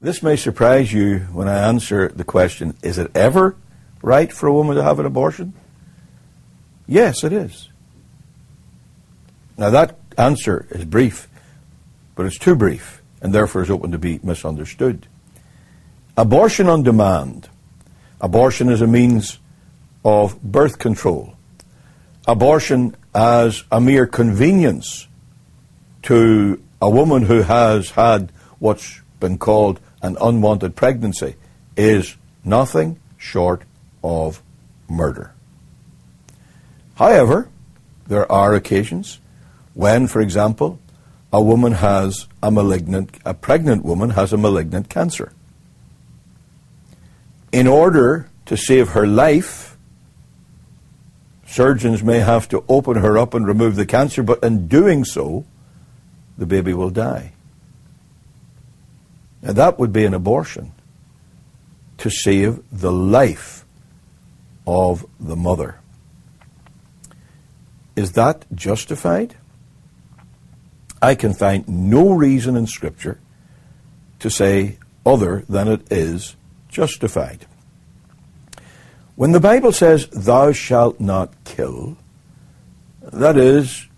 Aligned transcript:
This 0.00 0.22
may 0.22 0.36
surprise 0.36 0.92
you 0.92 1.20
when 1.32 1.48
I 1.48 1.58
answer 1.66 2.08
the 2.08 2.22
question 2.22 2.76
is 2.82 2.98
it 2.98 3.10
ever 3.16 3.56
right 4.00 4.32
for 4.32 4.46
a 4.46 4.52
woman 4.52 4.76
to 4.76 4.82
have 4.82 5.00
an 5.00 5.06
abortion? 5.06 5.54
Yes, 6.86 7.24
it 7.24 7.32
is. 7.32 7.68
Now, 9.56 9.70
that 9.70 9.98
answer 10.16 10.68
is 10.70 10.84
brief, 10.84 11.28
but 12.14 12.26
it's 12.26 12.38
too 12.38 12.54
brief 12.54 13.02
and 13.20 13.34
therefore 13.34 13.62
is 13.62 13.70
open 13.70 13.90
to 13.90 13.98
be 13.98 14.20
misunderstood. 14.22 15.08
Abortion 16.16 16.68
on 16.68 16.84
demand. 16.84 17.48
Abortion 18.20 18.68
as 18.68 18.80
a 18.80 18.86
means 18.86 19.40
of 20.04 20.40
birth 20.42 20.78
control. 20.78 21.34
Abortion 22.28 22.94
as 23.16 23.64
a 23.72 23.80
mere 23.80 24.06
convenience 24.06 25.08
to 26.02 26.62
a 26.80 26.88
woman 26.88 27.22
who 27.22 27.42
has 27.42 27.90
had 27.90 28.30
what's 28.60 29.00
been 29.18 29.38
called 29.38 29.80
an 30.02 30.16
unwanted 30.20 30.76
pregnancy 30.76 31.34
is 31.76 32.16
nothing 32.44 32.98
short 33.16 33.62
of 34.02 34.42
murder. 34.88 35.32
However, 36.96 37.48
there 38.06 38.30
are 38.30 38.54
occasions 38.54 39.20
when, 39.74 40.06
for 40.06 40.20
example, 40.20 40.80
a 41.32 41.42
woman 41.42 41.72
has 41.72 42.26
a 42.42 42.50
malignant, 42.50 43.16
a 43.24 43.34
pregnant 43.34 43.84
woman 43.84 44.10
has 44.10 44.32
a 44.32 44.36
malignant 44.36 44.88
cancer. 44.88 45.32
In 47.52 47.66
order 47.66 48.28
to 48.46 48.56
save 48.56 48.90
her 48.90 49.06
life, 49.06 49.76
surgeons 51.46 52.02
may 52.02 52.18
have 52.18 52.48
to 52.48 52.64
open 52.68 52.96
her 52.96 53.18
up 53.18 53.34
and 53.34 53.46
remove 53.46 53.76
the 53.76 53.86
cancer, 53.86 54.22
but 54.22 54.42
in 54.42 54.68
doing 54.68 55.04
so, 55.04 55.44
the 56.36 56.46
baby 56.46 56.72
will 56.72 56.90
die. 56.90 57.32
Now, 59.42 59.52
that 59.52 59.78
would 59.78 59.92
be 59.92 60.04
an 60.04 60.14
abortion 60.14 60.72
to 61.98 62.10
save 62.10 62.62
the 62.70 62.92
life 62.92 63.64
of 64.66 65.06
the 65.18 65.36
mother. 65.36 65.80
Is 67.96 68.12
that 68.12 68.44
justified? 68.54 69.36
I 71.00 71.14
can 71.14 71.34
find 71.34 71.68
no 71.68 72.12
reason 72.12 72.56
in 72.56 72.66
Scripture 72.66 73.20
to 74.18 74.30
say 74.30 74.78
other 75.06 75.44
than 75.48 75.68
it 75.68 75.92
is 75.92 76.36
justified. 76.68 77.46
When 79.16 79.32
the 79.32 79.40
Bible 79.40 79.72
says, 79.72 80.06
Thou 80.08 80.52
shalt 80.52 81.00
not 81.00 81.32
kill, 81.44 81.96
that 83.02 83.36
is 83.36 83.88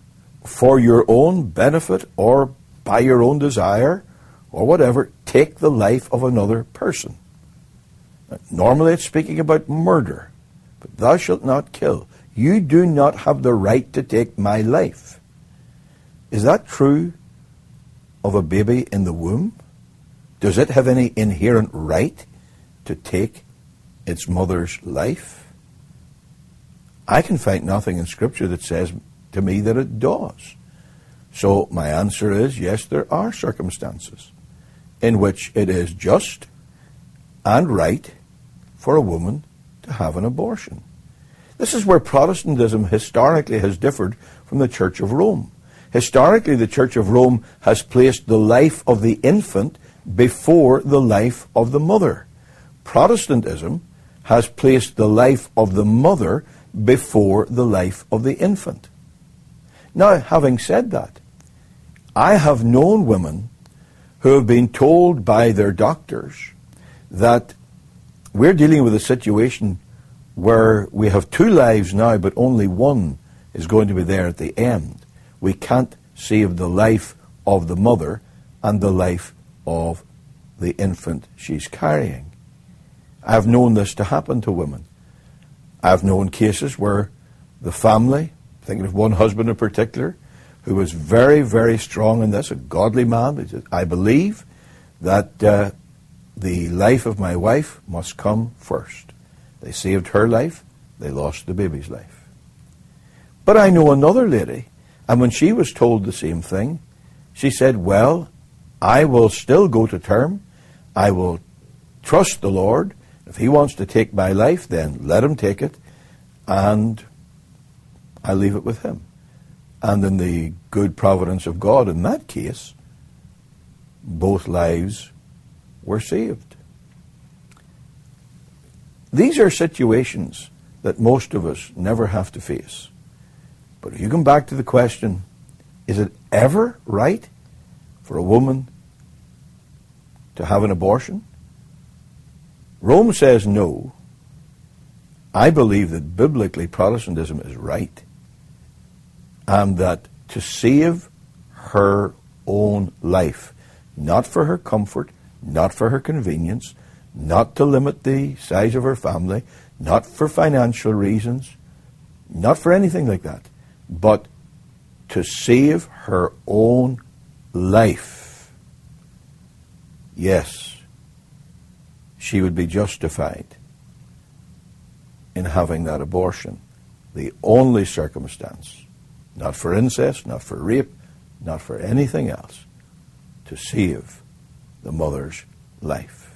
for 0.43 0.79
your 0.79 1.05
own 1.07 1.49
benefit 1.49 2.05
or 2.15 2.55
by 2.83 2.99
your 2.99 3.21
own 3.21 3.37
desire 3.37 4.03
or 4.51 4.65
whatever, 4.65 5.11
take 5.31 5.59
the 5.59 5.71
life 5.71 6.11
of 6.11 6.25
another 6.25 6.65
person. 6.73 7.17
Normally 8.51 8.93
it's 8.93 9.05
speaking 9.05 9.39
about 9.39 9.69
murder, 9.69 10.29
but 10.81 10.97
thou 10.97 11.15
shalt 11.15 11.45
not 11.45 11.71
kill. 11.71 12.05
You 12.35 12.59
do 12.59 12.85
not 12.85 13.19
have 13.19 13.41
the 13.41 13.53
right 13.53 13.91
to 13.93 14.03
take 14.03 14.37
my 14.37 14.59
life. 14.59 15.21
Is 16.31 16.43
that 16.43 16.67
true 16.67 17.13
of 18.25 18.35
a 18.35 18.41
baby 18.41 18.85
in 18.91 19.05
the 19.05 19.13
womb? 19.13 19.53
Does 20.41 20.57
it 20.57 20.71
have 20.71 20.89
any 20.89 21.13
inherent 21.15 21.69
right 21.71 22.25
to 22.83 22.95
take 22.95 23.45
its 24.05 24.27
mother's 24.27 24.83
life? 24.83 25.47
I 27.07 27.21
can 27.21 27.37
find 27.37 27.63
nothing 27.63 27.97
in 27.97 28.05
Scripture 28.05 28.49
that 28.49 28.63
says 28.63 28.91
to 29.31 29.41
me 29.41 29.61
that 29.61 29.77
it 29.77 29.97
does. 29.97 30.55
So 31.31 31.69
my 31.71 31.87
answer 31.87 32.33
is 32.33 32.59
yes, 32.59 32.83
there 32.83 33.07
are 33.13 33.31
circumstances 33.31 34.33
in 35.01 35.19
which 35.19 35.51
it 35.55 35.69
is 35.69 35.93
just 35.93 36.47
and 37.43 37.75
right 37.75 38.11
for 38.75 38.95
a 38.95 39.01
woman 39.01 39.43
to 39.83 39.93
have 39.93 40.15
an 40.17 40.25
abortion. 40.25 40.83
This 41.57 41.73
is 41.73 41.85
where 41.85 41.99
Protestantism 41.99 42.85
historically 42.85 43.59
has 43.59 43.77
differed 43.77 44.15
from 44.45 44.57
the 44.57 44.67
Church 44.67 44.99
of 44.99 45.11
Rome. 45.11 45.51
Historically, 45.91 46.55
the 46.55 46.67
Church 46.67 46.95
of 46.95 47.09
Rome 47.09 47.43
has 47.61 47.83
placed 47.83 48.27
the 48.27 48.39
life 48.39 48.83
of 48.87 49.01
the 49.01 49.19
infant 49.21 49.77
before 50.15 50.81
the 50.81 50.99
life 50.99 51.47
of 51.55 51.71
the 51.71 51.79
mother. 51.79 52.25
Protestantism 52.83 53.85
has 54.23 54.47
placed 54.47 54.95
the 54.95 55.07
life 55.07 55.49
of 55.55 55.75
the 55.75 55.85
mother 55.85 56.43
before 56.83 57.45
the 57.47 57.65
life 57.65 58.05
of 58.11 58.23
the 58.23 58.37
infant. 58.37 58.89
Now, 59.93 60.17
having 60.17 60.57
said 60.57 60.89
that, 60.91 61.19
I 62.15 62.37
have 62.37 62.63
known 62.63 63.05
women 63.05 63.50
who 64.21 64.35
have 64.35 64.47
been 64.47 64.69
told 64.69 65.25
by 65.25 65.51
their 65.51 65.71
doctors 65.71 66.51
that 67.09 67.53
we're 68.33 68.53
dealing 68.53 68.83
with 68.83 68.93
a 68.93 68.99
situation 68.99 69.79
where 70.35 70.87
we 70.91 71.09
have 71.09 71.29
two 71.29 71.49
lives 71.49 71.93
now, 71.93 72.17
but 72.17 72.33
only 72.35 72.67
one 72.67 73.17
is 73.53 73.67
going 73.67 73.87
to 73.87 73.93
be 73.93 74.03
there 74.03 74.27
at 74.27 74.37
the 74.37 74.57
end. 74.57 75.05
We 75.39 75.53
can't 75.53 75.95
save 76.15 76.57
the 76.57 76.69
life 76.69 77.15
of 77.45 77.67
the 77.67 77.75
mother 77.75 78.21
and 78.63 78.79
the 78.79 78.91
life 78.91 79.33
of 79.65 80.03
the 80.59 80.71
infant 80.77 81.27
she's 81.35 81.67
carrying. 81.67 82.31
I've 83.23 83.47
known 83.47 83.73
this 83.73 83.93
to 83.95 84.05
happen 84.05 84.41
to 84.41 84.51
women. 84.51 84.85
I've 85.83 86.03
known 86.03 86.29
cases 86.29 86.77
where 86.77 87.11
the 87.59 87.71
family, 87.71 88.33
thinking 88.61 88.85
of 88.85 88.93
one 88.93 89.13
husband 89.13 89.49
in 89.49 89.55
particular, 89.55 90.15
who 90.63 90.75
was 90.75 90.91
very, 90.91 91.41
very 91.41 91.77
strong 91.77 92.21
in 92.21 92.31
this, 92.31 92.51
a 92.51 92.55
godly 92.55 93.05
man. 93.05 93.37
He 93.37 93.47
said, 93.47 93.63
I 93.71 93.83
believe 93.83 94.45
that 95.01 95.43
uh, 95.43 95.71
the 96.37 96.69
life 96.69 97.05
of 97.05 97.19
my 97.19 97.35
wife 97.35 97.81
must 97.87 98.17
come 98.17 98.51
first. 98.57 99.13
They 99.61 99.71
saved 99.71 100.09
her 100.09 100.27
life, 100.27 100.63
they 100.99 101.09
lost 101.09 101.47
the 101.47 101.53
baby's 101.53 101.89
life. 101.89 102.25
But 103.43 103.57
I 103.57 103.69
know 103.69 103.91
another 103.91 104.27
lady, 104.27 104.65
and 105.07 105.19
when 105.19 105.31
she 105.31 105.51
was 105.51 105.73
told 105.73 106.05
the 106.05 106.11
same 106.11 106.41
thing, 106.41 106.79
she 107.33 107.49
said, 107.49 107.77
Well, 107.77 108.29
I 108.81 109.05
will 109.05 109.29
still 109.29 109.67
go 109.67 109.87
to 109.87 109.99
term. 109.99 110.43
I 110.95 111.11
will 111.11 111.39
trust 112.03 112.41
the 112.41 112.51
Lord. 112.51 112.93
If 113.25 113.37
He 113.37 113.47
wants 113.47 113.75
to 113.75 113.85
take 113.85 114.13
my 114.13 114.31
life, 114.31 114.67
then 114.67 115.07
let 115.07 115.23
Him 115.23 115.35
take 115.35 115.61
it, 115.61 115.75
and 116.47 117.03
I 118.23 118.33
leave 118.33 118.55
it 118.55 118.63
with 118.63 118.83
Him 118.83 119.05
and 119.81 120.03
in 120.03 120.17
the 120.17 120.53
good 120.69 120.95
providence 120.95 121.47
of 121.47 121.59
God 121.59 121.89
in 121.89 122.03
that 122.03 122.27
case, 122.27 122.73
both 124.03 124.47
lives 124.47 125.11
were 125.83 125.99
saved. 125.99 126.55
These 129.11 129.39
are 129.39 129.49
situations 129.49 130.49
that 130.83 130.99
most 130.99 131.33
of 131.33 131.45
us 131.45 131.71
never 131.75 132.07
have 132.07 132.31
to 132.33 132.41
face. 132.41 132.89
But 133.81 133.93
if 133.93 133.99
you 133.99 134.09
come 134.09 134.23
back 134.23 134.47
to 134.47 134.55
the 134.55 134.63
question, 134.63 135.23
is 135.87 135.99
it 135.99 136.13
ever 136.31 136.79
right 136.85 137.27
for 138.03 138.17
a 138.17 138.23
woman 138.23 138.67
to 140.35 140.45
have 140.45 140.63
an 140.63 140.71
abortion? 140.71 141.25
Rome 142.79 143.13
says 143.13 143.45
no. 143.45 143.93
I 145.33 145.49
believe 145.49 145.91
that 145.91 146.15
biblically 146.15 146.67
Protestantism 146.67 147.39
is 147.41 147.55
right 147.55 148.03
and 149.51 149.77
that 149.77 150.07
to 150.29 150.39
save 150.39 151.09
her 151.49 152.13
own 152.47 152.93
life, 153.01 153.53
not 153.97 154.25
for 154.25 154.45
her 154.45 154.57
comfort, 154.57 155.09
not 155.41 155.73
for 155.73 155.89
her 155.89 155.99
convenience, 155.99 156.73
not 157.13 157.53
to 157.57 157.65
limit 157.65 158.03
the 158.03 158.33
size 158.35 158.75
of 158.75 158.83
her 158.83 158.95
family, 158.95 159.43
not 159.77 160.05
for 160.05 160.29
financial 160.29 160.93
reasons, 160.93 161.57
not 162.29 162.57
for 162.57 162.71
anything 162.71 163.05
like 163.05 163.23
that, 163.23 163.49
but 163.89 164.25
to 165.09 165.21
save 165.21 165.83
her 166.07 166.31
own 166.47 167.01
life. 167.51 168.53
Yes, 170.15 170.77
she 172.17 172.41
would 172.41 172.55
be 172.55 172.67
justified 172.67 173.47
in 175.35 175.43
having 175.43 175.83
that 175.83 175.99
abortion. 175.99 176.61
The 177.13 177.33
only 177.43 177.83
circumstance 177.83 178.85
not 179.35 179.55
for 179.55 179.73
incest, 179.73 180.25
not 180.25 180.43
for 180.43 180.61
rape, 180.61 180.91
not 181.39 181.61
for 181.61 181.77
anything 181.77 182.29
else, 182.29 182.65
to 183.45 183.55
save 183.55 184.21
the 184.83 184.91
mother's 184.91 185.45
life. 185.81 186.30